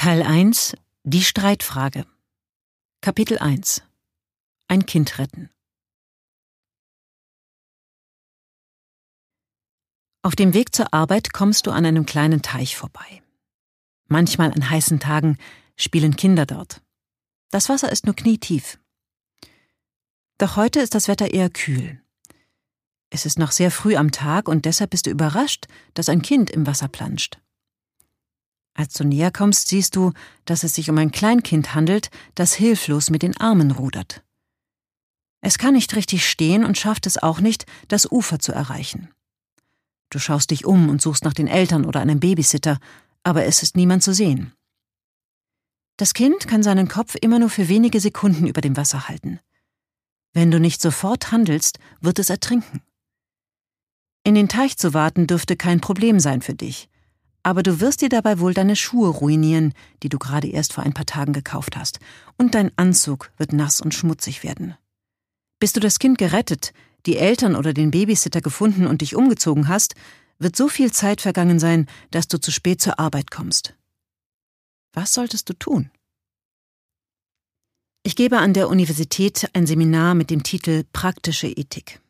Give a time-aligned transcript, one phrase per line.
[0.00, 2.06] Teil 1 Die Streitfrage
[3.02, 3.82] Kapitel 1
[4.66, 5.50] Ein Kind retten
[10.22, 13.22] Auf dem Weg zur Arbeit kommst du an einem kleinen Teich vorbei.
[14.08, 15.36] Manchmal an heißen Tagen
[15.76, 16.80] spielen Kinder dort.
[17.50, 18.78] Das Wasser ist nur knietief.
[20.38, 22.00] Doch heute ist das Wetter eher kühl.
[23.10, 26.48] Es ist noch sehr früh am Tag und deshalb bist du überrascht, dass ein Kind
[26.48, 27.38] im Wasser planscht.
[28.74, 30.12] Als du näher kommst, siehst du,
[30.44, 34.22] dass es sich um ein Kleinkind handelt, das hilflos mit den Armen rudert.
[35.42, 39.08] Es kann nicht richtig stehen und schafft es auch nicht, das Ufer zu erreichen.
[40.10, 42.78] Du schaust dich um und suchst nach den Eltern oder einem Babysitter,
[43.22, 44.52] aber es ist niemand zu sehen.
[45.96, 49.40] Das Kind kann seinen Kopf immer nur für wenige Sekunden über dem Wasser halten.
[50.32, 52.82] Wenn du nicht sofort handelst, wird es ertrinken.
[54.24, 56.88] In den Teich zu warten dürfte kein Problem sein für dich
[57.42, 59.72] aber du wirst dir dabei wohl deine Schuhe ruinieren,
[60.02, 62.00] die du gerade erst vor ein paar Tagen gekauft hast,
[62.36, 64.76] und dein Anzug wird nass und schmutzig werden.
[65.58, 66.72] Bis du das Kind gerettet,
[67.06, 69.94] die Eltern oder den Babysitter gefunden und dich umgezogen hast,
[70.38, 73.74] wird so viel Zeit vergangen sein, dass du zu spät zur Arbeit kommst.
[74.92, 75.90] Was solltest du tun?
[78.02, 82.00] Ich gebe an der Universität ein Seminar mit dem Titel Praktische Ethik.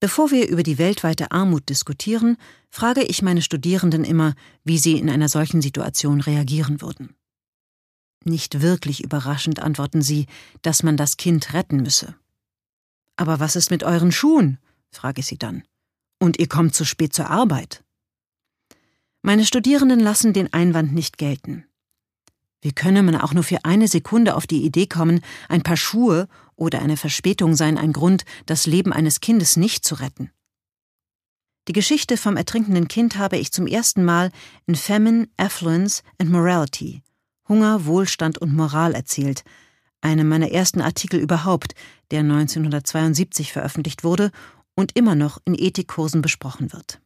[0.00, 2.36] Bevor wir über die weltweite Armut diskutieren,
[2.70, 7.16] frage ich meine Studierenden immer, wie sie in einer solchen Situation reagieren würden.
[8.24, 10.26] Nicht wirklich überraschend antworten sie,
[10.62, 12.14] dass man das Kind retten müsse.
[13.16, 14.58] Aber was ist mit euren Schuhen?
[14.92, 15.64] frage ich sie dann.
[16.20, 17.82] Und ihr kommt zu spät zur Arbeit.
[19.22, 21.64] Meine Studierenden lassen den Einwand nicht gelten.
[22.60, 26.28] Wie könne man auch nur für eine Sekunde auf die Idee kommen, ein paar Schuhe
[26.58, 30.30] oder eine Verspätung seien ein Grund, das Leben eines Kindes nicht zu retten?
[31.68, 34.30] Die Geschichte vom ertrinkenden Kind habe ich zum ersten Mal
[34.66, 37.02] in Famine, Affluence and Morality
[37.48, 39.42] Hunger, Wohlstand und Moral erzählt,
[40.00, 41.74] einem meiner ersten Artikel überhaupt,
[42.10, 44.30] der 1972 veröffentlicht wurde
[44.74, 47.00] und immer noch in Ethikkursen besprochen wird.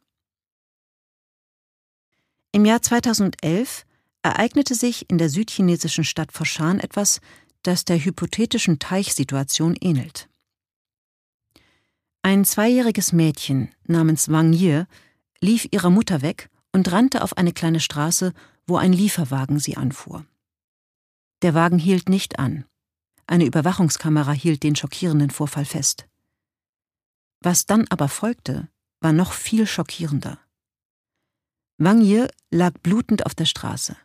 [2.51, 3.87] Im Jahr 2011
[4.23, 7.21] ereignete sich in der südchinesischen Stadt Foshan etwas,
[7.63, 10.29] das der hypothetischen Teichsituation ähnelt.
[12.23, 14.85] Ein zweijähriges Mädchen namens Wang Ye
[15.41, 18.33] lief ihrer Mutter weg und rannte auf eine kleine Straße,
[18.67, 20.25] wo ein Lieferwagen sie anfuhr.
[21.43, 22.65] Der Wagen hielt nicht an.
[23.27, 26.07] Eine Überwachungskamera hielt den schockierenden Vorfall fest.
[27.41, 28.69] Was dann aber folgte,
[29.01, 30.39] war noch viel schockierender.
[31.79, 33.97] Wang Ye lag blutend auf der Straße.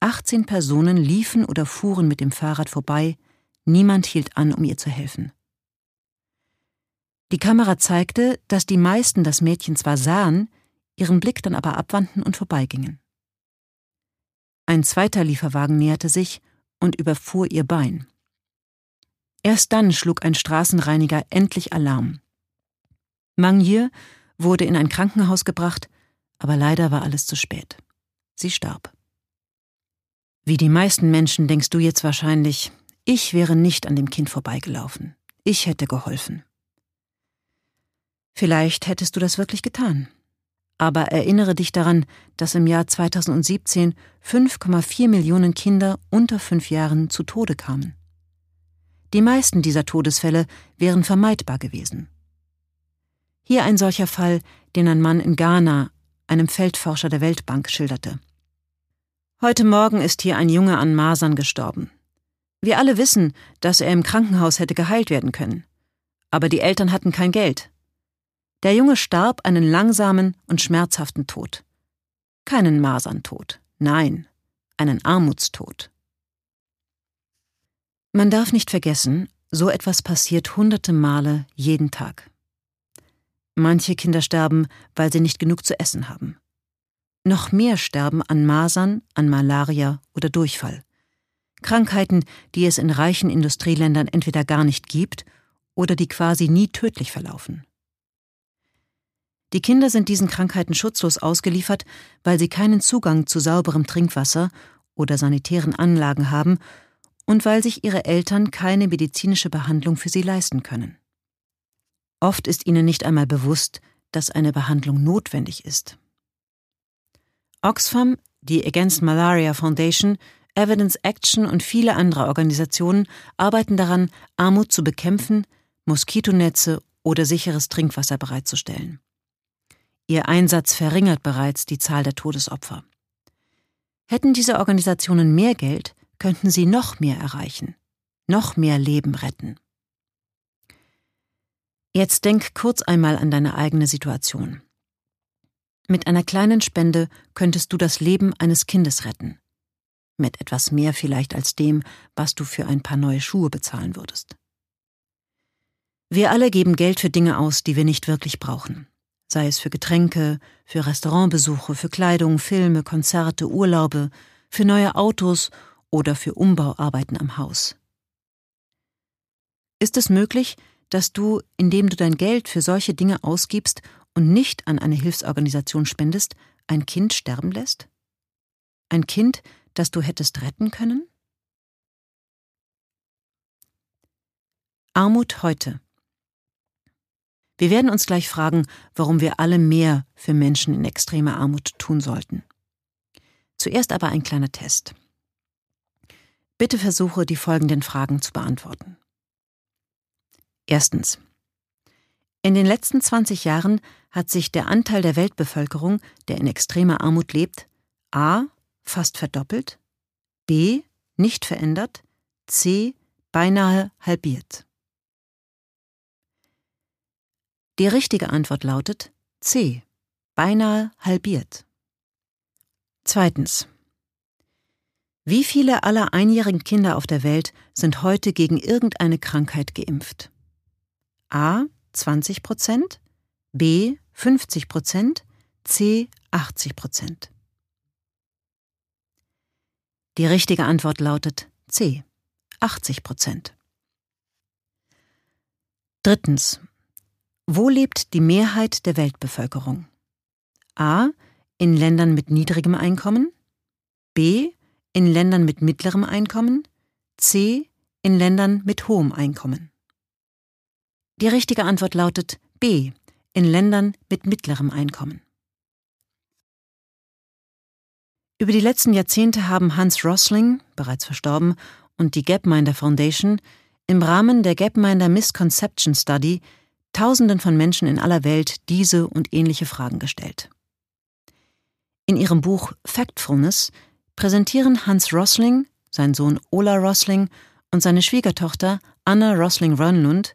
[0.00, 3.16] 18 Personen liefen oder fuhren mit dem Fahrrad vorbei,
[3.64, 5.32] niemand hielt an, um ihr zu helfen.
[7.32, 10.50] Die Kamera zeigte, dass die meisten das Mädchen zwar sahen,
[10.96, 12.98] ihren Blick dann aber abwandten und vorbeigingen.
[14.66, 16.40] Ein zweiter Lieferwagen näherte sich
[16.80, 18.06] und überfuhr ihr Bein.
[19.42, 22.20] Erst dann schlug ein Straßenreiniger endlich Alarm.
[23.36, 23.90] Mangier
[24.38, 25.88] wurde in ein Krankenhaus gebracht,
[26.38, 27.78] aber leider war alles zu spät.
[28.34, 28.92] Sie starb.
[30.44, 32.72] Wie die meisten Menschen denkst du jetzt wahrscheinlich,
[33.04, 35.14] ich wäre nicht an dem Kind vorbeigelaufen.
[35.44, 36.44] Ich hätte geholfen.
[38.34, 40.08] Vielleicht hättest du das wirklich getan.
[40.78, 42.06] Aber erinnere dich daran,
[42.38, 47.94] dass im Jahr 2017 5,4 Millionen Kinder unter fünf Jahren zu Tode kamen.
[49.12, 50.46] Die meisten dieser Todesfälle
[50.78, 52.08] wären vermeidbar gewesen.
[53.42, 54.40] Hier ein solcher Fall,
[54.76, 55.90] den ein Mann in Ghana,
[56.28, 58.20] einem Feldforscher der Weltbank, schilderte.
[59.42, 61.90] Heute Morgen ist hier ein Junge an Masern gestorben.
[62.60, 65.64] Wir alle wissen, dass er im Krankenhaus hätte geheilt werden können.
[66.30, 67.70] Aber die Eltern hatten kein Geld.
[68.62, 71.64] Der Junge starb einen langsamen und schmerzhaften Tod.
[72.44, 74.26] Keinen Maserntod, nein,
[74.76, 75.90] einen Armutstod.
[78.12, 82.30] Man darf nicht vergessen, so etwas passiert hunderte Male jeden Tag.
[83.54, 86.39] Manche Kinder sterben, weil sie nicht genug zu essen haben.
[87.24, 90.84] Noch mehr sterben an Masern, an Malaria oder Durchfall.
[91.62, 92.24] Krankheiten,
[92.54, 95.24] die es in reichen Industrieländern entweder gar nicht gibt
[95.74, 97.64] oder die quasi nie tödlich verlaufen.
[99.52, 101.84] Die Kinder sind diesen Krankheiten schutzlos ausgeliefert,
[102.22, 104.48] weil sie keinen Zugang zu sauberem Trinkwasser
[104.94, 106.58] oder sanitären Anlagen haben
[107.26, 110.96] und weil sich ihre Eltern keine medizinische Behandlung für sie leisten können.
[112.20, 113.80] Oft ist ihnen nicht einmal bewusst,
[114.12, 115.98] dass eine Behandlung notwendig ist.
[117.62, 120.16] Oxfam, die Against Malaria Foundation,
[120.54, 125.46] Evidence Action und viele andere Organisationen arbeiten daran, Armut zu bekämpfen,
[125.84, 129.00] Moskitonetze oder sicheres Trinkwasser bereitzustellen.
[130.06, 132.84] Ihr Einsatz verringert bereits die Zahl der Todesopfer.
[134.06, 137.76] Hätten diese Organisationen mehr Geld, könnten sie noch mehr erreichen,
[138.26, 139.56] noch mehr Leben retten.
[141.94, 144.62] Jetzt denk kurz einmal an deine eigene Situation.
[145.90, 149.40] Mit einer kleinen Spende könntest du das Leben eines Kindes retten.
[150.18, 151.82] Mit etwas mehr vielleicht als dem,
[152.14, 154.36] was du für ein paar neue Schuhe bezahlen würdest.
[156.08, 158.86] Wir alle geben Geld für Dinge aus, die wir nicht wirklich brauchen.
[159.26, 164.10] Sei es für Getränke, für Restaurantbesuche, für Kleidung, Filme, Konzerte, Urlaube,
[164.48, 165.50] für neue Autos
[165.90, 167.74] oder für Umbauarbeiten am Haus.
[169.80, 170.56] Ist es möglich,
[170.88, 173.82] dass du, indem du dein Geld für solche Dinge ausgibst
[174.14, 176.36] und nicht an eine Hilfsorganisation spendest,
[176.66, 177.88] ein Kind sterben lässt?
[178.88, 179.42] Ein Kind,
[179.74, 181.06] das du hättest retten können?
[184.92, 185.80] Armut heute.
[187.56, 192.00] Wir werden uns gleich fragen, warum wir alle mehr für Menschen in extremer Armut tun
[192.00, 192.42] sollten.
[193.58, 194.94] Zuerst aber ein kleiner Test.
[196.56, 198.96] Bitte versuche, die folgenden Fragen zu beantworten.
[200.66, 201.18] Erstens.
[202.42, 207.32] In den letzten 20 Jahren hat sich der Anteil der Weltbevölkerung, der in extremer Armut
[207.32, 207.68] lebt,
[208.12, 208.44] a.
[208.82, 209.78] fast verdoppelt,
[210.46, 210.82] b.
[211.16, 212.02] nicht verändert,
[212.46, 212.94] c.
[213.30, 214.64] beinahe halbiert.
[217.78, 219.10] Die richtige Antwort lautet
[219.40, 219.82] C.
[220.34, 221.64] Beinahe halbiert.
[223.04, 223.68] Zweitens.
[225.24, 230.30] Wie viele aller einjährigen Kinder auf der Welt sind heute gegen irgendeine Krankheit geimpft?
[231.30, 231.64] A
[232.00, 232.98] 20 Prozent,
[233.52, 235.22] B 50 Prozent,
[235.64, 237.30] C 80 Prozent.
[240.16, 242.02] Die richtige Antwort lautet C
[242.60, 243.54] 80 Prozent.
[246.02, 246.60] Drittens.
[247.46, 249.86] Wo lebt die Mehrheit der Weltbevölkerung?
[250.76, 251.10] A.
[251.58, 253.30] In Ländern mit niedrigem Einkommen.
[254.14, 254.52] B.
[254.94, 256.66] In Ländern mit mittlerem Einkommen.
[257.18, 257.68] C.
[258.02, 259.70] In Ländern mit hohem Einkommen.
[261.20, 262.92] Die richtige Antwort lautet B.
[263.34, 265.20] In Ländern mit mittlerem Einkommen.
[268.38, 271.56] Über die letzten Jahrzehnte haben Hans Rosling, bereits verstorben,
[271.98, 273.38] und die Gapminder Foundation
[273.86, 276.40] im Rahmen der Gapminder Misconception Study
[276.94, 280.48] Tausenden von Menschen in aller Welt diese und ähnliche Fragen gestellt.
[282.06, 283.70] In ihrem Buch Factfulness
[284.16, 287.28] präsentieren Hans Rosling, sein Sohn Ola Rosling
[287.70, 290.34] und seine Schwiegertochter Anna Rosling-Rönnlund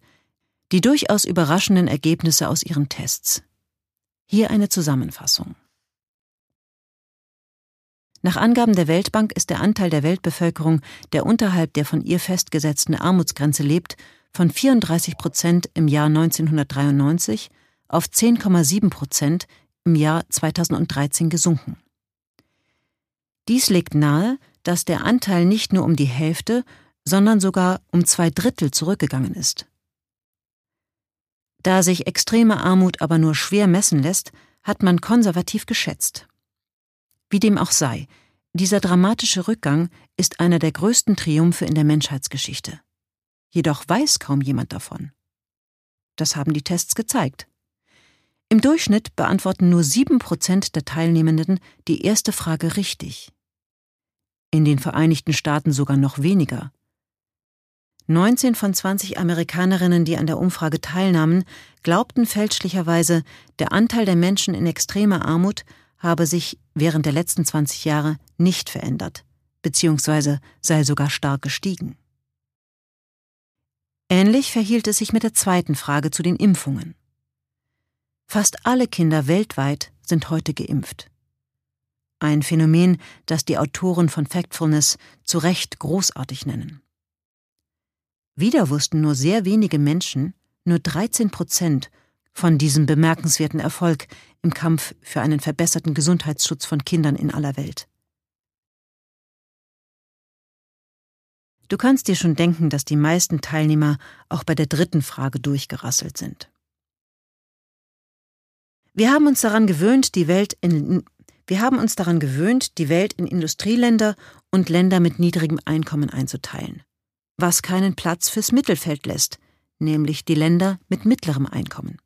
[0.75, 3.43] die durchaus überraschenden Ergebnisse aus ihren Tests.
[4.25, 5.55] Hier eine Zusammenfassung.
[8.21, 10.81] Nach Angaben der Weltbank ist der Anteil der Weltbevölkerung,
[11.13, 13.95] der unterhalb der von ihr festgesetzten Armutsgrenze lebt,
[14.33, 17.51] von 34 Prozent im Jahr 1993
[17.87, 19.47] auf 10,7 Prozent
[19.85, 21.77] im Jahr 2013 gesunken.
[23.47, 26.65] Dies legt nahe, dass der Anteil nicht nur um die Hälfte,
[27.05, 29.67] sondern sogar um zwei Drittel zurückgegangen ist.
[31.65, 34.31] Da sich extreme Armut aber nur schwer messen lässt,
[34.61, 36.27] hat man konservativ geschätzt.
[37.31, 38.07] Wie dem auch sei,
[38.53, 42.79] dieser dramatische Rückgang ist einer der größten Triumphe in der Menschheitsgeschichte.
[43.49, 45.11] Jedoch weiß kaum jemand davon.
[46.17, 47.47] Das haben die Tests gezeigt.
[48.47, 53.31] Im Durchschnitt beantworten nur sieben Prozent der Teilnehmenden die erste Frage richtig.
[54.51, 56.71] In den Vereinigten Staaten sogar noch weniger.
[58.07, 61.43] 19 von 20 Amerikanerinnen, die an der Umfrage teilnahmen,
[61.81, 63.23] glaubten fälschlicherweise,
[63.57, 65.65] der Anteil der Menschen in extremer Armut
[65.97, 69.25] habe sich während der letzten 20 Jahre nicht verändert,
[69.63, 71.97] beziehungsweise sei sogar stark gestiegen.
[74.07, 76.93] Ähnlich verhielt es sich mit der zweiten Frage zu den Impfungen.
[78.27, 81.09] Fast alle Kinder weltweit sind heute geimpft.
[82.19, 86.81] Ein Phänomen, das die Autoren von Factfulness zu Recht großartig nennen.
[88.35, 90.33] Wieder wussten nur sehr wenige Menschen,
[90.65, 91.89] nur 13 Prozent,
[92.33, 94.07] von diesem bemerkenswerten Erfolg
[94.41, 97.87] im Kampf für einen verbesserten Gesundheitsschutz von Kindern in aller Welt.
[101.69, 103.97] Du kannst dir schon denken, dass die meisten Teilnehmer
[104.29, 106.51] auch bei der dritten Frage durchgerasselt sind.
[108.93, 111.03] Wir haben uns daran gewöhnt, die Welt in
[111.47, 114.15] wir haben uns daran gewöhnt, die Welt in Industrieländer
[114.49, 116.81] und Länder mit niedrigem Einkommen einzuteilen,
[117.37, 119.39] was keinen Platz fürs Mittelfeld lässt,
[119.79, 121.97] nämlich die Länder mit mittlerem Einkommen.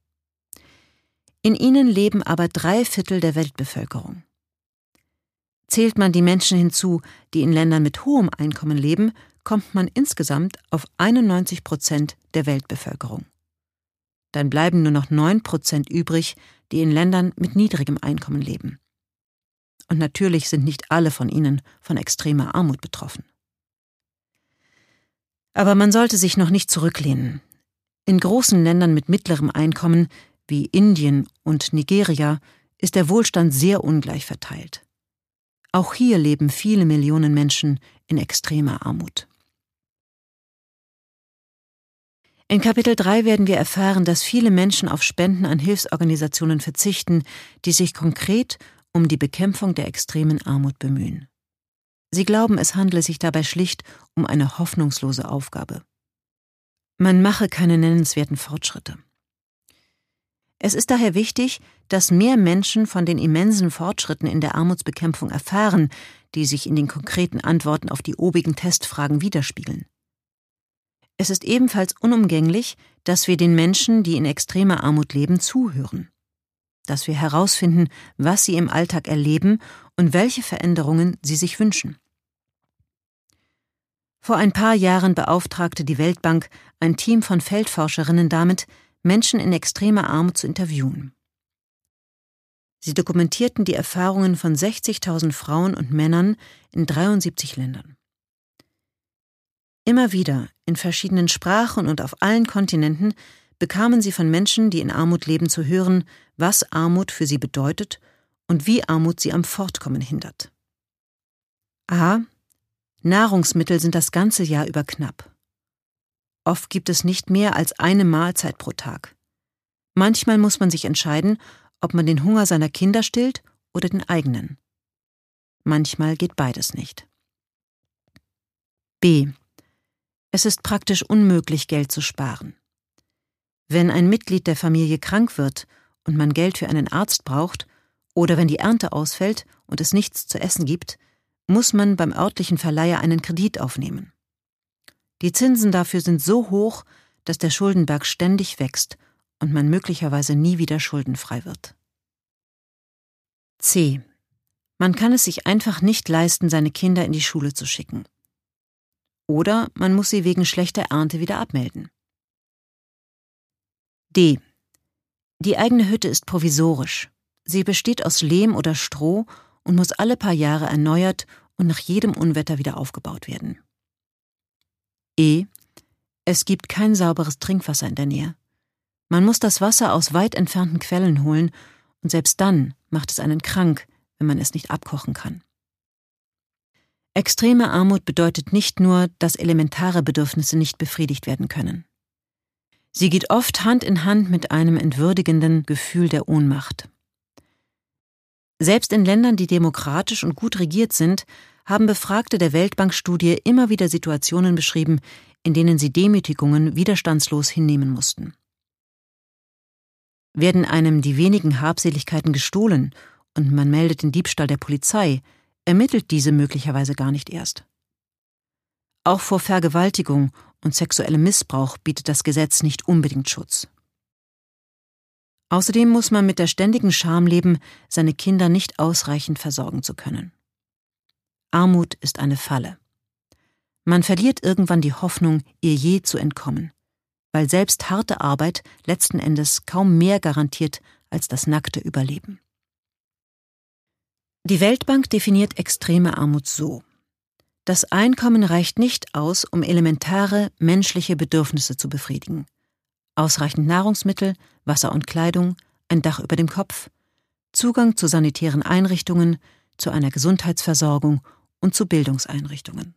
[1.42, 4.24] In ihnen leben aber drei Viertel der Weltbevölkerung.
[5.68, 7.02] Zählt man die Menschen hinzu,
[7.34, 13.26] die in Ländern mit hohem Einkommen leben, kommt man insgesamt auf 91 Prozent der Weltbevölkerung.
[14.32, 16.36] Dann bleiben nur noch 9 Prozent übrig,
[16.72, 18.80] die in Ländern mit niedrigem Einkommen leben.
[19.90, 23.24] Und natürlich sind nicht alle von ihnen von extremer Armut betroffen.
[25.54, 27.42] Aber man sollte sich noch nicht zurücklehnen.
[28.06, 30.08] In großen Ländern mit mittlerem Einkommen
[30.48, 32.40] wie Indien und Nigeria
[32.78, 34.86] ist der Wohlstand sehr ungleich verteilt.
[35.72, 39.28] Auch hier leben viele Millionen Menschen in extremer Armut.
[42.48, 47.24] In Kapitel 3 werden wir erfahren, dass viele Menschen auf Spenden an Hilfsorganisationen verzichten,
[47.66, 48.58] die sich konkret
[48.92, 51.28] um die Bekämpfung der extremen Armut bemühen.
[52.12, 53.84] Sie glauben, es handle sich dabei schlicht
[54.16, 55.84] um eine hoffnungslose Aufgabe.
[56.98, 58.98] Man mache keine nennenswerten Fortschritte.
[60.60, 65.90] Es ist daher wichtig, dass mehr Menschen von den immensen Fortschritten in der Armutsbekämpfung erfahren,
[66.36, 69.86] die sich in den konkreten Antworten auf die obigen Testfragen widerspiegeln.
[71.18, 76.10] Es ist ebenfalls unumgänglich, dass wir den Menschen, die in extremer Armut leben, zuhören.
[76.90, 79.60] Dass wir herausfinden, was sie im Alltag erleben
[79.96, 81.98] und welche Veränderungen sie sich wünschen.
[84.20, 88.66] Vor ein paar Jahren beauftragte die Weltbank ein Team von Feldforscherinnen damit,
[89.04, 91.14] Menschen in extremer Armut zu interviewen.
[92.80, 96.38] Sie dokumentierten die Erfahrungen von 60.000 Frauen und Männern
[96.72, 97.98] in 73 Ländern.
[99.86, 103.14] Immer wieder, in verschiedenen Sprachen und auf allen Kontinenten,
[103.60, 106.06] bekamen sie von Menschen, die in Armut leben, zu hören,
[106.38, 108.00] was Armut für sie bedeutet
[108.48, 110.52] und wie Armut sie am Fortkommen hindert.
[111.88, 112.20] A.
[113.02, 115.32] Nahrungsmittel sind das ganze Jahr über knapp.
[116.46, 119.16] Oft gibt es nicht mehr als eine Mahlzeit pro Tag.
[119.94, 121.38] Manchmal muss man sich entscheiden,
[121.82, 124.58] ob man den Hunger seiner Kinder stillt oder den eigenen.
[125.64, 127.08] Manchmal geht beides nicht.
[129.02, 129.28] B.
[130.32, 132.56] Es ist praktisch unmöglich, Geld zu sparen.
[133.70, 135.68] Wenn ein Mitglied der Familie krank wird
[136.04, 137.68] und man Geld für einen Arzt braucht,
[138.16, 140.98] oder wenn die Ernte ausfällt und es nichts zu essen gibt,
[141.48, 144.12] muss man beim örtlichen Verleiher einen Kredit aufnehmen.
[145.22, 146.84] Die Zinsen dafür sind so hoch,
[147.26, 148.98] dass der Schuldenberg ständig wächst
[149.40, 151.76] und man möglicherweise nie wieder schuldenfrei wird.
[153.60, 154.02] C.
[154.80, 158.06] Man kann es sich einfach nicht leisten, seine Kinder in die Schule zu schicken.
[159.28, 161.90] Oder man muss sie wegen schlechter Ernte wieder abmelden.
[164.16, 164.40] D.
[165.40, 167.10] Die eigene Hütte ist provisorisch.
[167.46, 169.26] Sie besteht aus Lehm oder Stroh
[169.64, 171.26] und muss alle paar Jahre erneuert
[171.58, 173.60] und nach jedem Unwetter wieder aufgebaut werden.
[175.18, 175.46] E.
[176.26, 178.36] Es gibt kein sauberes Trinkwasser in der Nähe.
[179.10, 181.52] Man muss das Wasser aus weit entfernten Quellen holen,
[182.02, 183.88] und selbst dann macht es einen krank,
[184.18, 185.44] wenn man es nicht abkochen kann.
[187.14, 191.86] Extreme Armut bedeutet nicht nur, dass elementare Bedürfnisse nicht befriedigt werden können.
[193.00, 196.90] Sie geht oft Hand in Hand mit einem entwürdigenden Gefühl der Ohnmacht.
[198.62, 201.24] Selbst in Ländern, die demokratisch und gut regiert sind,
[201.66, 205.00] haben Befragte der Weltbankstudie immer wieder Situationen beschrieben,
[205.44, 208.34] in denen sie Demütigungen widerstandslos hinnehmen mussten.
[210.34, 212.94] Werden einem die wenigen Habseligkeiten gestohlen
[213.34, 215.22] und man meldet den Diebstahl der Polizei,
[215.64, 217.64] ermittelt diese möglicherweise gar nicht erst.
[219.06, 223.68] Auch vor Vergewaltigung und sexuellem Missbrauch bietet das Gesetz nicht unbedingt Schutz.
[225.50, 230.32] Außerdem muss man mit der ständigen Scham leben, seine Kinder nicht ausreichend versorgen zu können.
[231.52, 232.78] Armut ist eine Falle.
[233.84, 236.72] Man verliert irgendwann die Hoffnung, ihr je zu entkommen,
[237.32, 242.40] weil selbst harte Arbeit letzten Endes kaum mehr garantiert als das nackte Überleben.
[244.44, 246.84] Die Weltbank definiert extreme Armut so.
[247.66, 252.46] Das Einkommen reicht nicht aus, um elementare menschliche Bedürfnisse zu befriedigen.
[253.16, 254.34] Ausreichend Nahrungsmittel,
[254.66, 255.56] Wasser und Kleidung,
[255.88, 256.90] ein Dach über dem Kopf,
[257.52, 259.38] Zugang zu sanitären Einrichtungen,
[259.78, 261.22] zu einer Gesundheitsversorgung
[261.60, 262.96] und zu Bildungseinrichtungen.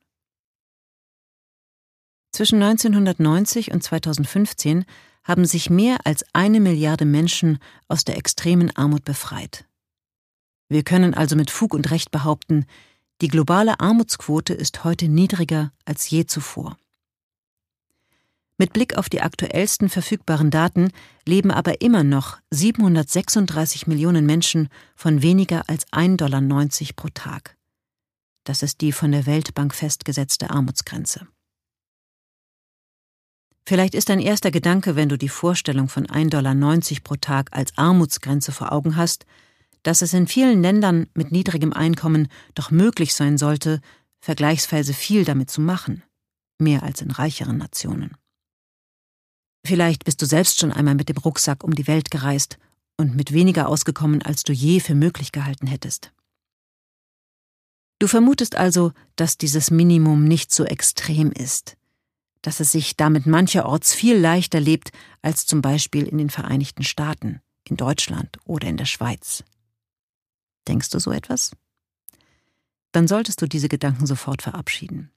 [2.33, 4.85] Zwischen 1990 und 2015
[5.25, 9.66] haben sich mehr als eine Milliarde Menschen aus der extremen Armut befreit.
[10.69, 12.64] Wir können also mit Fug und Recht behaupten,
[13.23, 16.76] die globale Armutsquote ist heute niedriger als je zuvor.
[18.59, 20.91] Mit Blick auf die aktuellsten verfügbaren Daten
[21.25, 26.43] leben aber immer noch 736 Millionen Menschen von weniger als 1,90 Dollar
[26.97, 27.57] pro Tag.
[28.43, 31.29] Das ist die von der Weltbank festgesetzte Armutsgrenze.
[33.64, 36.55] Vielleicht ist dein erster Gedanke, wenn du die Vorstellung von 1,90 Dollar
[37.05, 39.26] pro Tag als Armutsgrenze vor Augen hast,
[39.82, 43.80] dass es in vielen Ländern mit niedrigem Einkommen doch möglich sein sollte,
[44.20, 46.02] vergleichsweise viel damit zu machen,
[46.58, 48.16] mehr als in reicheren Nationen.
[49.66, 52.58] Vielleicht bist du selbst schon einmal mit dem Rucksack um die Welt gereist
[52.96, 56.12] und mit weniger ausgekommen, als du je für möglich gehalten hättest.
[57.98, 61.76] Du vermutest also, dass dieses Minimum nicht so extrem ist,
[62.42, 64.90] dass es sich damit mancherorts viel leichter lebt
[65.22, 69.44] als zum Beispiel in den Vereinigten Staaten, in Deutschland oder in der Schweiz.
[70.69, 71.52] Denkst du so etwas?
[72.92, 75.11] Dann solltest du diese Gedanken sofort verabschieden.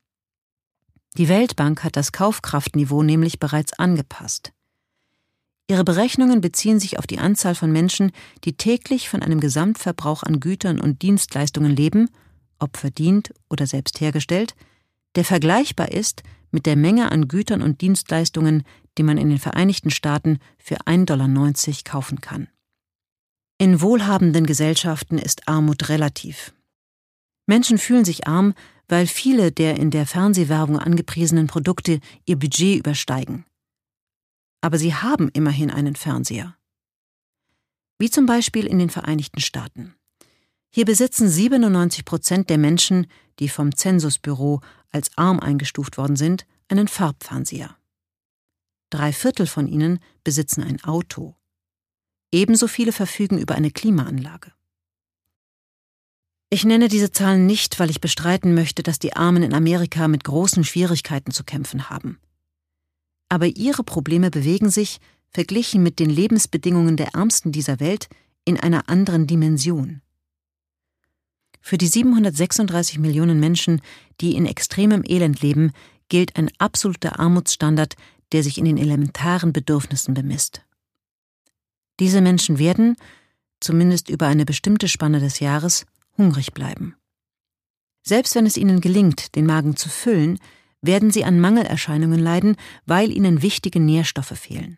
[1.18, 4.52] Die Weltbank hat das Kaufkraftniveau nämlich bereits angepasst.
[5.68, 8.12] Ihre Berechnungen beziehen sich auf die Anzahl von Menschen,
[8.44, 12.10] die täglich von einem Gesamtverbrauch an Gütern und Dienstleistungen leben,
[12.60, 14.56] ob verdient oder selbst hergestellt,
[15.16, 18.64] der vergleichbar ist mit der Menge an Gütern und Dienstleistungen,
[18.98, 22.48] die man in den Vereinigten Staaten für 1,90 Dollar kaufen kann.
[23.58, 26.54] In wohlhabenden Gesellschaften ist Armut relativ.
[27.46, 28.54] Menschen fühlen sich arm,
[28.88, 33.46] weil viele der in der Fernsehwerbung angepriesenen Produkte ihr Budget übersteigen
[34.66, 36.58] aber sie haben immerhin einen Fernseher.
[38.00, 39.94] Wie zum Beispiel in den Vereinigten Staaten.
[40.72, 43.06] Hier besitzen 97 Prozent der Menschen,
[43.38, 47.78] die vom Zensusbüro als arm eingestuft worden sind, einen Farbfernseher.
[48.90, 51.36] Drei Viertel von ihnen besitzen ein Auto.
[52.36, 54.51] Ebenso viele verfügen über eine Klimaanlage.
[56.50, 60.24] Ich nenne diese Zahlen nicht, weil ich bestreiten möchte, dass die Armen in Amerika mit
[60.24, 62.20] großen Schwierigkeiten zu kämpfen haben
[63.30, 65.00] aber ihre Probleme bewegen sich,
[65.30, 68.08] verglichen mit den Lebensbedingungen der Ärmsten dieser Welt,
[68.46, 70.01] in einer anderen Dimension.
[71.62, 73.82] Für die 736 Millionen Menschen,
[74.22, 75.72] die in extremem Elend leben,
[76.10, 77.96] gilt ein absoluter Armutsstandard,
[78.32, 80.64] der sich in den elementaren Bedürfnissen bemisst.
[82.00, 82.96] Diese Menschen werden,
[83.60, 85.86] zumindest über eine bestimmte Spanne des Jahres,
[86.18, 86.96] hungrig bleiben.
[88.04, 90.40] Selbst wenn es ihnen gelingt, den Magen zu füllen,
[90.82, 94.78] werden sie an Mangelerscheinungen leiden, weil ihnen wichtige Nährstoffe fehlen.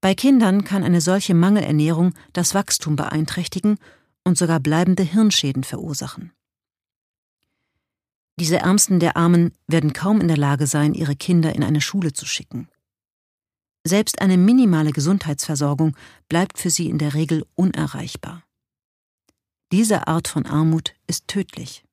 [0.00, 3.78] Bei Kindern kann eine solche Mangelernährung das Wachstum beeinträchtigen
[4.24, 6.32] und sogar bleibende Hirnschäden verursachen.
[8.38, 12.12] Diese Ärmsten der Armen werden kaum in der Lage sein, ihre Kinder in eine Schule
[12.12, 12.68] zu schicken.
[13.84, 15.96] Selbst eine minimale Gesundheitsversorgung
[16.28, 18.44] bleibt für sie in der Regel unerreichbar.
[19.72, 21.84] Diese Art von Armut ist tödlich.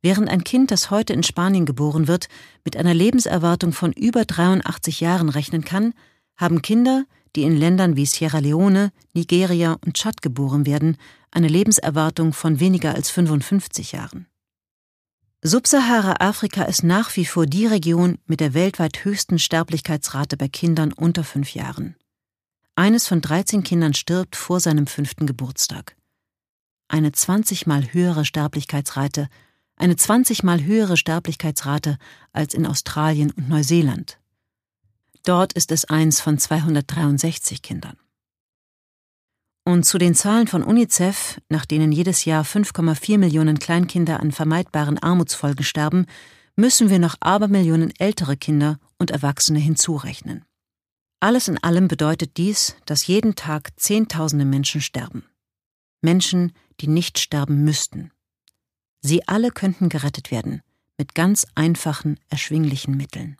[0.00, 2.28] Während ein Kind, das heute in Spanien geboren wird,
[2.64, 5.92] mit einer Lebenserwartung von über 83 Jahren rechnen kann,
[6.36, 10.96] haben Kinder, die in Ländern wie Sierra Leone, Nigeria und Tschad geboren werden,
[11.32, 14.26] eine Lebenserwartung von weniger als 55 Jahren.
[15.42, 21.24] Subsahara-Afrika ist nach wie vor die Region mit der weltweit höchsten Sterblichkeitsrate bei Kindern unter
[21.24, 21.94] fünf Jahren.
[22.74, 25.96] Eines von 13 Kindern stirbt vor seinem fünften Geburtstag.
[26.88, 29.28] Eine 20 mal höhere Sterblichkeitsrate
[29.78, 31.98] eine 20 mal höhere Sterblichkeitsrate
[32.32, 34.18] als in Australien und Neuseeland.
[35.24, 37.96] Dort ist es eins von 263 Kindern.
[39.68, 44.98] Und zu den Zahlen von UNICEF, nach denen jedes Jahr 5,4 Millionen Kleinkinder an vermeidbaren
[44.98, 46.06] Armutsfolgen sterben,
[46.56, 50.46] müssen wir noch Abermillionen ältere Kinder und Erwachsene hinzurechnen.
[51.20, 55.24] Alles in allem bedeutet dies, dass jeden Tag Zehntausende Menschen sterben.
[56.00, 58.10] Menschen, die nicht sterben müssten.
[59.02, 60.62] Sie alle könnten gerettet werden,
[60.96, 63.36] mit ganz einfachen, erschwinglichen Mitteln.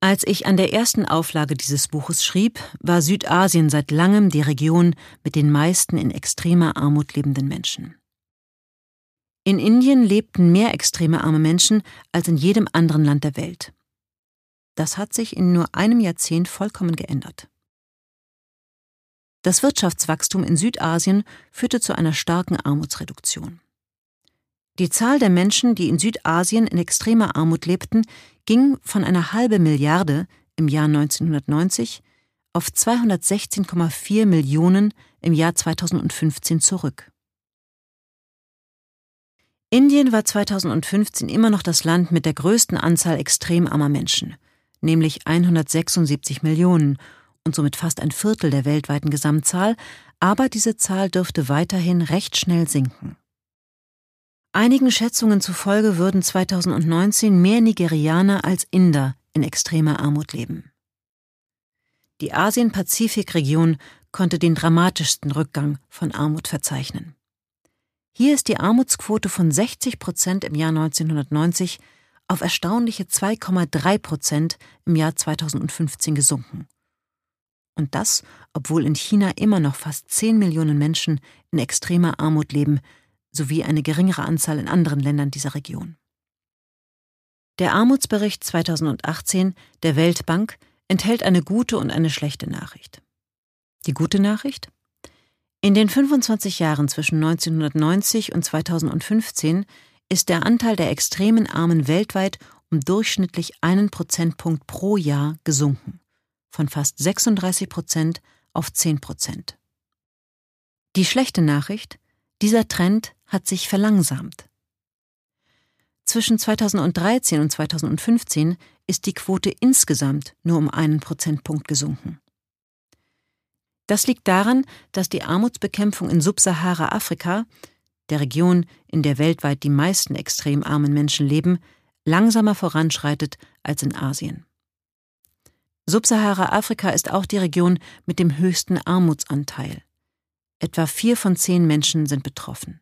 [0.00, 4.94] Als ich an der ersten Auflage dieses Buches schrieb, war Südasien seit langem die Region
[5.24, 7.96] mit den meisten in extremer Armut lebenden Menschen.
[9.44, 11.82] In Indien lebten mehr extreme arme Menschen
[12.12, 13.72] als in jedem anderen Land der Welt.
[14.74, 17.48] Das hat sich in nur einem Jahrzehnt vollkommen geändert.
[19.42, 23.60] Das Wirtschaftswachstum in Südasien führte zu einer starken Armutsreduktion.
[24.78, 28.02] Die Zahl der Menschen, die in Südasien in extremer Armut lebten,
[28.46, 32.02] ging von einer halben Milliarde im Jahr 1990
[32.52, 37.10] auf 216,4 Millionen im Jahr 2015 zurück.
[39.68, 44.36] Indien war 2015 immer noch das Land mit der größten Anzahl extrem armer Menschen,
[44.80, 46.98] nämlich 176 Millionen
[47.44, 49.76] und somit fast ein Viertel der weltweiten Gesamtzahl,
[50.20, 53.16] aber diese Zahl dürfte weiterhin recht schnell sinken.
[54.56, 60.72] Einigen Schätzungen zufolge würden 2019 mehr Nigerianer als Inder in extremer Armut leben.
[62.22, 63.76] Die Asien-Pazifik-Region
[64.12, 67.14] konnte den dramatischsten Rückgang von Armut verzeichnen.
[68.12, 71.78] Hier ist die Armutsquote von 60 Prozent im Jahr 1990
[72.26, 76.66] auf erstaunliche 2,3 Prozent im Jahr 2015 gesunken.
[77.74, 78.22] Und das,
[78.54, 82.80] obwohl in China immer noch fast 10 Millionen Menschen in extremer Armut leben,
[83.36, 85.96] sowie eine geringere Anzahl in anderen Ländern dieser Region.
[87.58, 93.02] Der Armutsbericht 2018 der Weltbank enthält eine gute und eine schlechte Nachricht.
[93.86, 94.68] Die gute Nachricht?
[95.62, 99.64] In den 25 Jahren zwischen 1990 und 2015
[100.08, 102.38] ist der Anteil der extremen Armen weltweit
[102.70, 106.00] um durchschnittlich einen Prozentpunkt pro Jahr gesunken,
[106.50, 108.20] von fast 36 Prozent
[108.52, 109.58] auf 10 Prozent.
[110.96, 111.98] Die schlechte Nachricht,
[112.42, 114.48] dieser Trend hat sich verlangsamt.
[116.04, 122.20] Zwischen 2013 und 2015 ist die Quote insgesamt nur um einen Prozentpunkt gesunken.
[123.88, 127.44] Das liegt daran, dass die Armutsbekämpfung in Subsahara-Afrika,
[128.08, 131.58] der Region, in der weltweit die meisten extrem armen Menschen leben,
[132.04, 134.44] langsamer voranschreitet als in Asien.
[135.86, 139.82] Subsahara-Afrika ist auch die Region mit dem höchsten Armutsanteil.
[140.58, 142.80] Etwa vier von zehn Menschen sind betroffen.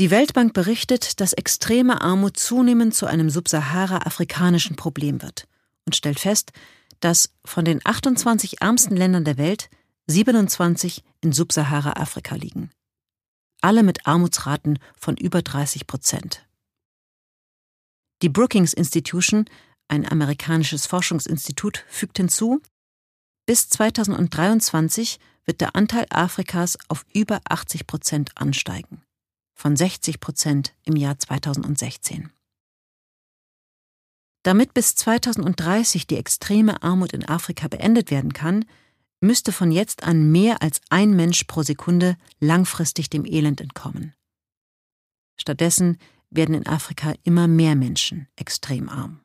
[0.00, 5.46] Die Weltbank berichtet, dass extreme Armut zunehmend zu einem subsahara-afrikanischen Problem wird
[5.86, 6.52] und stellt fest,
[6.98, 9.70] dass von den 28 ärmsten Ländern der Welt
[10.08, 12.70] 27 in Subsahara-Afrika liegen.
[13.60, 16.44] Alle mit Armutsraten von über 30 Prozent.
[18.20, 19.44] Die Brookings Institution,
[19.88, 22.60] ein amerikanisches Forschungsinstitut, fügt hinzu,
[23.46, 29.02] bis 2023 wird der Anteil Afrikas auf über 80 Prozent ansteigen,
[29.54, 32.30] von 60 Prozent im Jahr 2016.
[34.42, 38.66] Damit bis 2030 die extreme Armut in Afrika beendet werden kann,
[39.20, 44.14] müsste von jetzt an mehr als ein Mensch pro Sekunde langfristig dem Elend entkommen.
[45.36, 45.98] Stattdessen
[46.30, 49.20] werden in Afrika immer mehr Menschen extrem arm.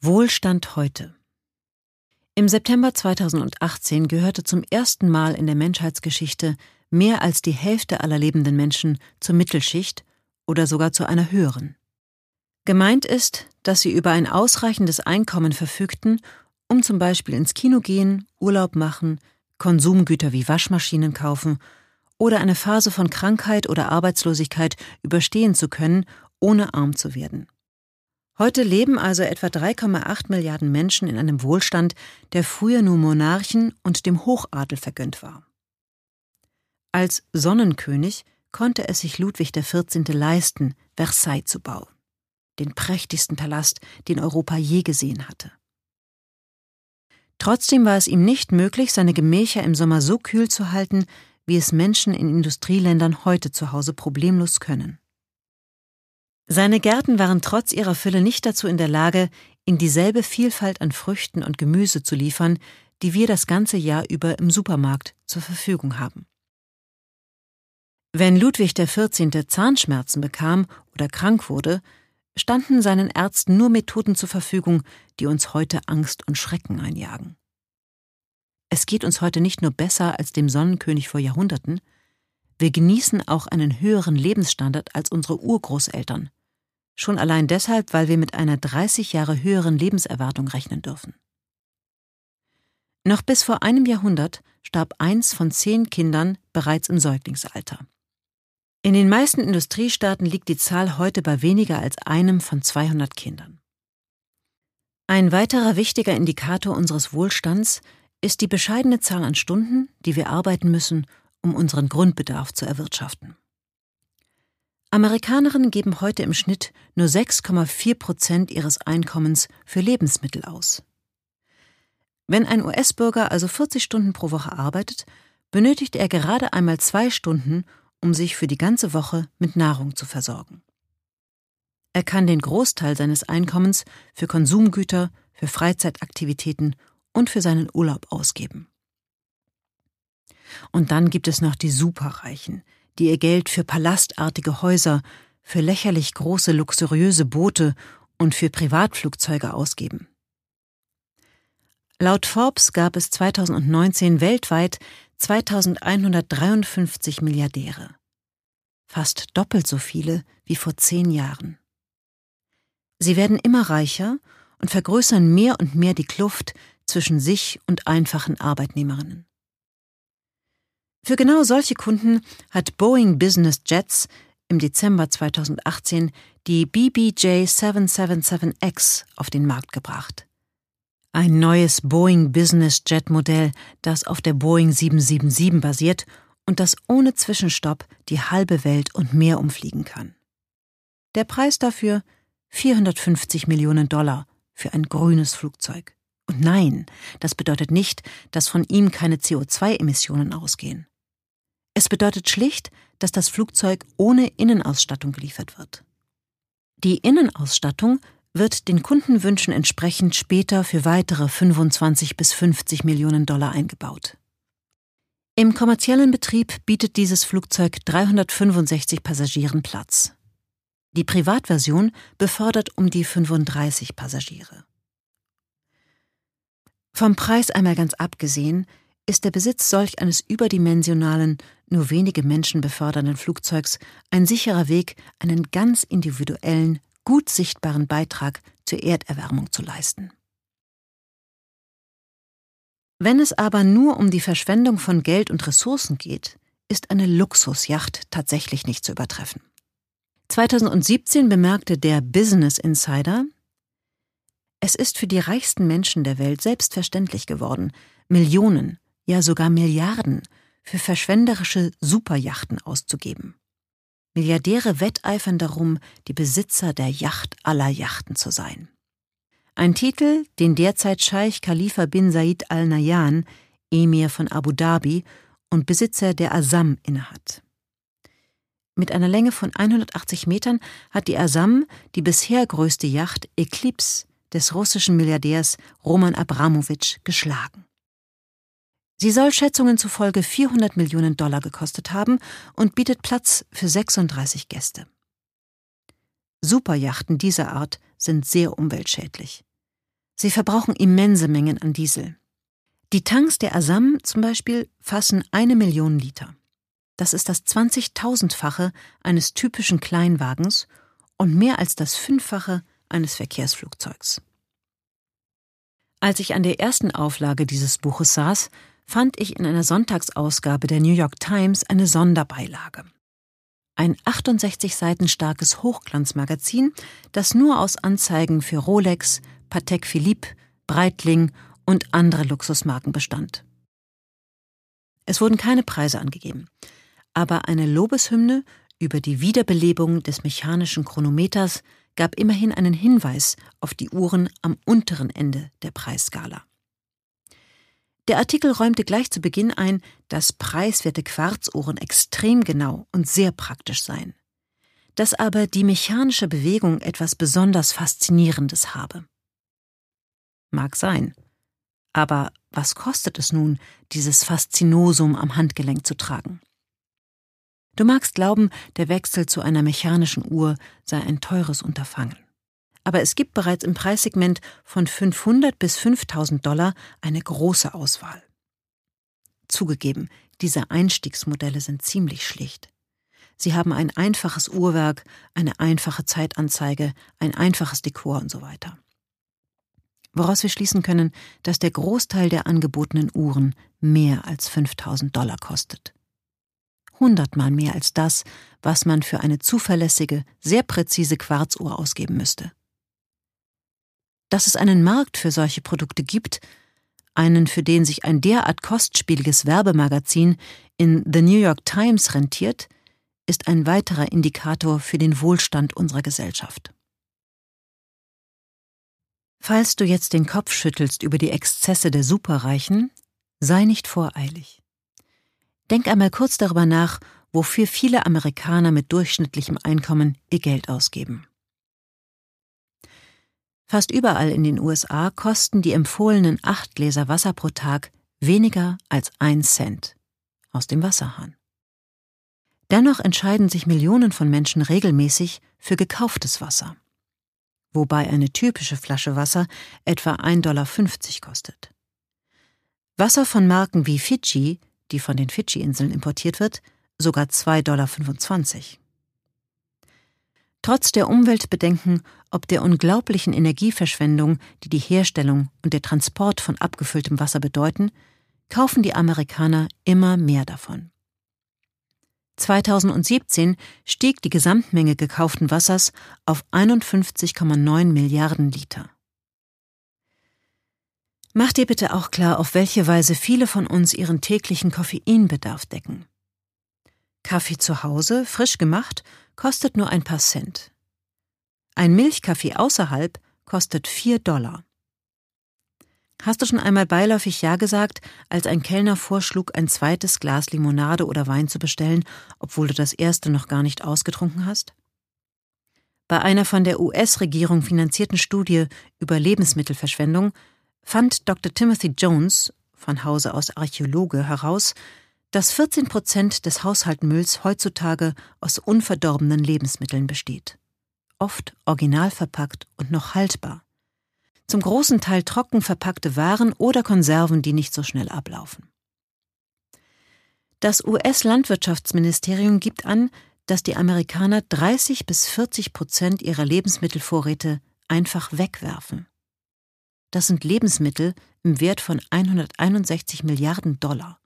[0.00, 1.16] Wohlstand heute.
[2.34, 6.56] Im September 2018 gehörte zum ersten Mal in der Menschheitsgeschichte
[6.90, 10.04] mehr als die Hälfte aller lebenden Menschen zur Mittelschicht
[10.46, 11.76] oder sogar zu einer höheren.
[12.64, 16.20] Gemeint ist, dass sie über ein ausreichendes Einkommen verfügten,
[16.68, 19.20] um zum Beispiel ins Kino gehen, Urlaub machen,
[19.58, 21.58] Konsumgüter wie Waschmaschinen kaufen
[22.18, 26.04] oder eine Phase von Krankheit oder Arbeitslosigkeit überstehen zu können,
[26.40, 27.46] ohne arm zu werden.
[28.38, 31.94] Heute leben also etwa 3,8 Milliarden Menschen in einem Wohlstand,
[32.32, 35.47] der früher nur Monarchen und dem Hochadel vergönnt war.
[36.98, 40.02] Als Sonnenkönig konnte es sich Ludwig XIV.
[40.08, 41.86] leisten, Versailles zu bauen
[42.58, 45.52] den prächtigsten Palast, den Europa je gesehen hatte.
[47.38, 51.04] Trotzdem war es ihm nicht möglich, seine Gemächer im Sommer so kühl zu halten,
[51.46, 54.98] wie es Menschen in Industrieländern heute zu Hause problemlos können.
[56.48, 59.30] Seine Gärten waren trotz ihrer Fülle nicht dazu in der Lage,
[59.66, 62.58] ihm dieselbe Vielfalt an Früchten und Gemüse zu liefern,
[63.02, 66.26] die wir das ganze Jahr über im Supermarkt zur Verfügung haben.
[68.20, 69.46] Wenn Ludwig XIV.
[69.46, 71.80] Zahnschmerzen bekam oder krank wurde,
[72.36, 74.82] standen seinen Ärzten nur Methoden zur Verfügung,
[75.20, 77.36] die uns heute Angst und Schrecken einjagen.
[78.70, 81.80] Es geht uns heute nicht nur besser als dem Sonnenkönig vor Jahrhunderten,
[82.58, 86.30] wir genießen auch einen höheren Lebensstandard als unsere Urgroßeltern,
[86.96, 91.14] schon allein deshalb, weil wir mit einer 30 Jahre höheren Lebenserwartung rechnen dürfen.
[93.04, 97.78] Noch bis vor einem Jahrhundert starb eins von zehn Kindern bereits im Säuglingsalter.
[98.82, 103.60] In den meisten Industriestaaten liegt die Zahl heute bei weniger als einem von 200 Kindern.
[105.08, 107.80] Ein weiterer wichtiger Indikator unseres Wohlstands
[108.20, 111.06] ist die bescheidene Zahl an Stunden, die wir arbeiten müssen,
[111.42, 113.36] um unseren Grundbedarf zu erwirtschaften.
[114.90, 120.82] Amerikanerinnen geben heute im Schnitt nur 6,4 Prozent ihres Einkommens für Lebensmittel aus.
[122.26, 125.04] Wenn ein US-Bürger also 40 Stunden pro Woche arbeitet,
[125.50, 127.64] benötigt er gerade einmal zwei Stunden,
[128.00, 130.62] um sich für die ganze Woche mit Nahrung zu versorgen.
[131.92, 133.84] Er kann den Großteil seines Einkommens
[134.14, 136.76] für Konsumgüter, für Freizeitaktivitäten
[137.12, 138.68] und für seinen Urlaub ausgeben.
[140.72, 142.62] Und dann gibt es noch die Superreichen,
[142.98, 145.02] die ihr Geld für palastartige Häuser,
[145.42, 147.74] für lächerlich große luxuriöse Boote
[148.18, 150.08] und für Privatflugzeuge ausgeben.
[152.00, 154.78] Laut Forbes gab es 2019 weltweit
[155.18, 157.96] 2153 Milliardäre.
[158.90, 161.58] Fast doppelt so viele wie vor zehn Jahren.
[163.00, 164.18] Sie werden immer reicher
[164.60, 166.54] und vergrößern mehr und mehr die Kluft
[166.86, 169.26] zwischen sich und einfachen Arbeitnehmerinnen.
[171.04, 174.08] Für genau solche Kunden hat Boeing Business Jets
[174.48, 176.10] im Dezember 2018
[176.46, 180.27] die BBJ 777X auf den Markt gebracht.
[181.12, 186.06] Ein neues Boeing Business Jet Modell, das auf der Boeing 777 basiert
[186.46, 190.14] und das ohne Zwischenstopp die halbe Welt und mehr umfliegen kann.
[191.14, 192.02] Der Preis dafür
[192.50, 195.96] 450 Millionen Dollar für ein grünes Flugzeug
[196.28, 196.84] und nein,
[197.20, 200.86] das bedeutet nicht, dass von ihm keine CO2-Emissionen ausgehen.
[201.74, 205.84] Es bedeutet schlicht, dass das Flugzeug ohne Innenausstattung geliefert wird.
[206.84, 208.00] Die Innenausstattung
[208.34, 214.16] wird den Kundenwünschen entsprechend später für weitere 25 bis 50 Millionen Dollar eingebaut.
[215.34, 220.14] Im kommerziellen Betrieb bietet dieses Flugzeug 365 Passagieren Platz.
[220.92, 224.64] Die Privatversion befördert um die 35 Passagiere.
[226.92, 228.66] Vom Preis einmal ganz abgesehen,
[229.06, 231.38] ist der Besitz solch eines überdimensionalen,
[231.70, 233.78] nur wenige Menschen befördernden Flugzeugs
[234.10, 240.12] ein sicherer Weg, einen ganz individuellen, gut sichtbaren Beitrag zur Erderwärmung zu leisten.
[242.98, 248.02] Wenn es aber nur um die Verschwendung von Geld und Ressourcen geht, ist eine Luxusjacht
[248.10, 249.40] tatsächlich nicht zu übertreffen.
[250.28, 253.24] 2017 bemerkte der Business Insider,
[254.60, 257.72] es ist für die reichsten Menschen der Welt selbstverständlich geworden,
[258.10, 260.20] Millionen, ja sogar Milliarden
[260.62, 263.34] für verschwenderische Superjachten auszugeben.
[264.18, 265.78] Milliardäre wetteifern darum,
[266.08, 268.68] die Besitzer der Yacht aller Yachten zu sein.
[269.54, 273.24] Ein Titel, den derzeit Scheich Khalifa bin Said Al Nahyan,
[273.70, 275.04] Emir von Abu Dhabi
[275.50, 277.44] und Besitzer der Asam innehat.
[278.74, 280.58] Mit einer Länge von 180 Metern
[280.90, 287.67] hat die Asam die bisher größte Yacht Eclipse des russischen Milliardärs Roman Abramowitsch geschlagen.
[289.00, 292.18] Sie soll Schätzungen zufolge 400 Millionen Dollar gekostet haben
[292.54, 294.88] und bietet Platz für 36 Gäste.
[296.40, 299.44] Superjachten dieser Art sind sehr umweltschädlich.
[300.16, 302.16] Sie verbrauchen immense Mengen an Diesel.
[302.92, 306.34] Die Tanks der Asam zum Beispiel fassen eine Million Liter.
[306.96, 310.66] Das ist das 20.000-fache eines typischen Kleinwagens
[311.16, 314.22] und mehr als das Fünffache eines Verkehrsflugzeugs.
[316.00, 318.50] Als ich an der ersten Auflage dieses Buches saß,
[318.88, 322.84] fand ich in einer Sonntagsausgabe der New York Times eine Sonderbeilage.
[323.76, 326.72] Ein 68 Seiten starkes Hochglanzmagazin,
[327.12, 329.20] das nur aus Anzeigen für Rolex,
[329.50, 330.28] Patek Philippe,
[330.66, 331.32] Breitling
[331.66, 333.44] und andere Luxusmarken bestand.
[335.04, 336.48] Es wurden keine Preise angegeben,
[337.12, 338.42] aber eine Lobeshymne
[338.78, 341.62] über die Wiederbelebung des mechanischen Chronometers
[341.94, 346.47] gab immerhin einen Hinweis auf die Uhren am unteren Ende der Preisskala.
[348.08, 353.84] Der Artikel räumte gleich zu Beginn ein, dass preiswerte Quarzuhren extrem genau und sehr praktisch
[353.84, 354.14] seien,
[354.94, 359.04] dass aber die mechanische Bewegung etwas besonders Faszinierendes habe.
[360.50, 361.14] Mag sein.
[361.92, 363.58] Aber was kostet es nun,
[363.92, 366.40] dieses Faszinosum am Handgelenk zu tragen?
[367.76, 372.16] Du magst glauben, der Wechsel zu einer mechanischen Uhr sei ein teures Unterfangen
[372.88, 376.72] aber es gibt bereits im Preissegment von 500 bis 5000 Dollar
[377.02, 378.22] eine große Auswahl.
[379.46, 380.08] Zugegeben,
[380.40, 382.70] diese Einstiegsmodelle sind ziemlich schlicht.
[383.36, 388.78] Sie haben ein einfaches Uhrwerk, eine einfache Zeitanzeige, ein einfaches Dekor und so weiter.
[390.14, 395.92] Woraus wir schließen können, dass der Großteil der angebotenen Uhren mehr als 5000 Dollar kostet.
[396.98, 398.24] Hundertmal mehr als das,
[398.62, 402.50] was man für eine zuverlässige, sehr präzise Quarzuhr ausgeben müsste.
[404.28, 406.40] Dass es einen Markt für solche Produkte gibt,
[407.14, 410.36] einen, für den sich ein derart kostspieliges Werbemagazin
[410.76, 412.68] in The New York Times rentiert,
[413.26, 416.72] ist ein weiterer Indikator für den Wohlstand unserer Gesellschaft.
[419.40, 422.90] Falls du jetzt den Kopf schüttelst über die Exzesse der Superreichen,
[423.40, 424.62] sei nicht voreilig.
[425.70, 426.98] Denk einmal kurz darüber nach,
[427.32, 431.27] wofür viele Amerikaner mit durchschnittlichem Einkommen ihr Geld ausgeben.
[433.70, 439.12] Fast überall in den USA kosten die empfohlenen acht Gläser Wasser pro Tag weniger als
[439.18, 439.94] ein Cent
[440.50, 441.36] aus dem Wasserhahn.
[442.70, 446.76] Dennoch entscheiden sich Millionen von Menschen regelmäßig für gekauftes Wasser,
[447.72, 449.46] wobei eine typische Flasche Wasser
[449.84, 450.66] etwa 1,50 Dollar
[451.20, 451.70] kostet.
[452.96, 454.60] Wasser von Marken wie Fidschi,
[454.92, 456.62] die von den Fidschi-Inseln importiert wird,
[456.96, 458.87] sogar 2,25 Dollar.
[460.68, 467.18] Trotz der Umweltbedenken ob der unglaublichen Energieverschwendung, die die Herstellung und der Transport von abgefülltem
[467.18, 467.90] Wasser bedeuten,
[468.50, 470.90] kaufen die Amerikaner immer mehr davon.
[472.36, 475.94] 2017 stieg die Gesamtmenge gekauften Wassers
[476.26, 478.90] auf 51,9 Milliarden Liter.
[481.32, 486.04] Mach dir bitte auch klar, auf welche Weise viele von uns ihren täglichen Koffeinbedarf decken.
[487.22, 489.02] Kaffee zu Hause, frisch gemacht,
[489.38, 490.72] kostet nur ein paar Cent.
[491.76, 494.64] Ein Milchkaffee außerhalb kostet 4 Dollar.
[496.20, 501.06] Hast du schon einmal beiläufig Ja gesagt, als ein Kellner vorschlug, ein zweites Glas Limonade
[501.06, 502.04] oder Wein zu bestellen,
[502.40, 504.74] obwohl du das erste noch gar nicht ausgetrunken hast?
[506.08, 508.66] Bei einer von der US-Regierung finanzierten Studie
[508.98, 510.32] über Lebensmittelverschwendung
[510.82, 511.54] fand Dr.
[511.54, 514.74] Timothy Jones, von Hause aus Archäologe, heraus,
[515.30, 520.58] dass 14 Prozent des Haushaltmülls heutzutage aus unverdorbenen Lebensmitteln besteht.
[521.18, 523.62] Oft original verpackt und noch haltbar.
[524.46, 528.70] Zum großen Teil trocken verpackte Waren oder Konserven, die nicht so schnell ablaufen.
[530.60, 533.10] Das US-Landwirtschaftsministerium gibt an,
[533.46, 539.06] dass die Amerikaner 30 bis 40 Prozent ihrer Lebensmittelvorräte einfach wegwerfen.
[540.10, 544.17] Das sind Lebensmittel im Wert von 161 Milliarden Dollar.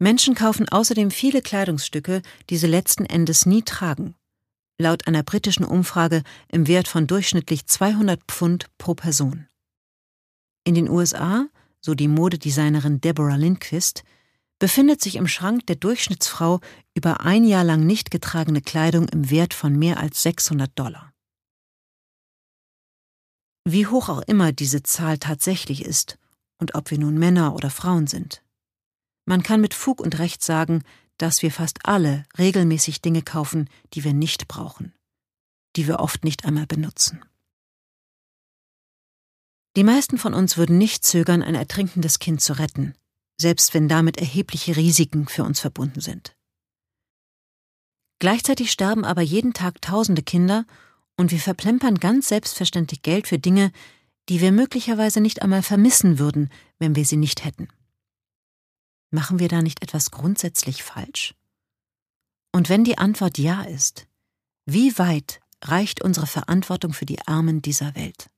[0.00, 4.14] Menschen kaufen außerdem viele Kleidungsstücke, die sie letzten Endes nie tragen.
[4.78, 9.46] Laut einer britischen Umfrage im Wert von durchschnittlich 200 Pfund pro Person.
[10.64, 11.46] In den USA,
[11.82, 14.02] so die Modedesignerin Deborah Lindquist,
[14.58, 16.60] befindet sich im Schrank der Durchschnittsfrau
[16.94, 21.12] über ein Jahr lang nicht getragene Kleidung im Wert von mehr als 600 Dollar.
[23.66, 26.18] Wie hoch auch immer diese Zahl tatsächlich ist
[26.58, 28.42] und ob wir nun Männer oder Frauen sind.
[29.30, 30.82] Man kann mit Fug und Recht sagen,
[31.16, 34.92] dass wir fast alle regelmäßig Dinge kaufen, die wir nicht brauchen,
[35.76, 37.24] die wir oft nicht einmal benutzen.
[39.76, 42.96] Die meisten von uns würden nicht zögern, ein ertrinkendes Kind zu retten,
[43.40, 46.34] selbst wenn damit erhebliche Risiken für uns verbunden sind.
[48.18, 50.66] Gleichzeitig sterben aber jeden Tag tausende Kinder
[51.16, 53.70] und wir verplempern ganz selbstverständlich Geld für Dinge,
[54.28, 57.68] die wir möglicherweise nicht einmal vermissen würden, wenn wir sie nicht hätten.
[59.10, 61.34] Machen wir da nicht etwas grundsätzlich falsch?
[62.52, 64.06] Und wenn die Antwort ja ist,
[64.66, 68.30] wie weit reicht unsere Verantwortung für die Armen dieser Welt?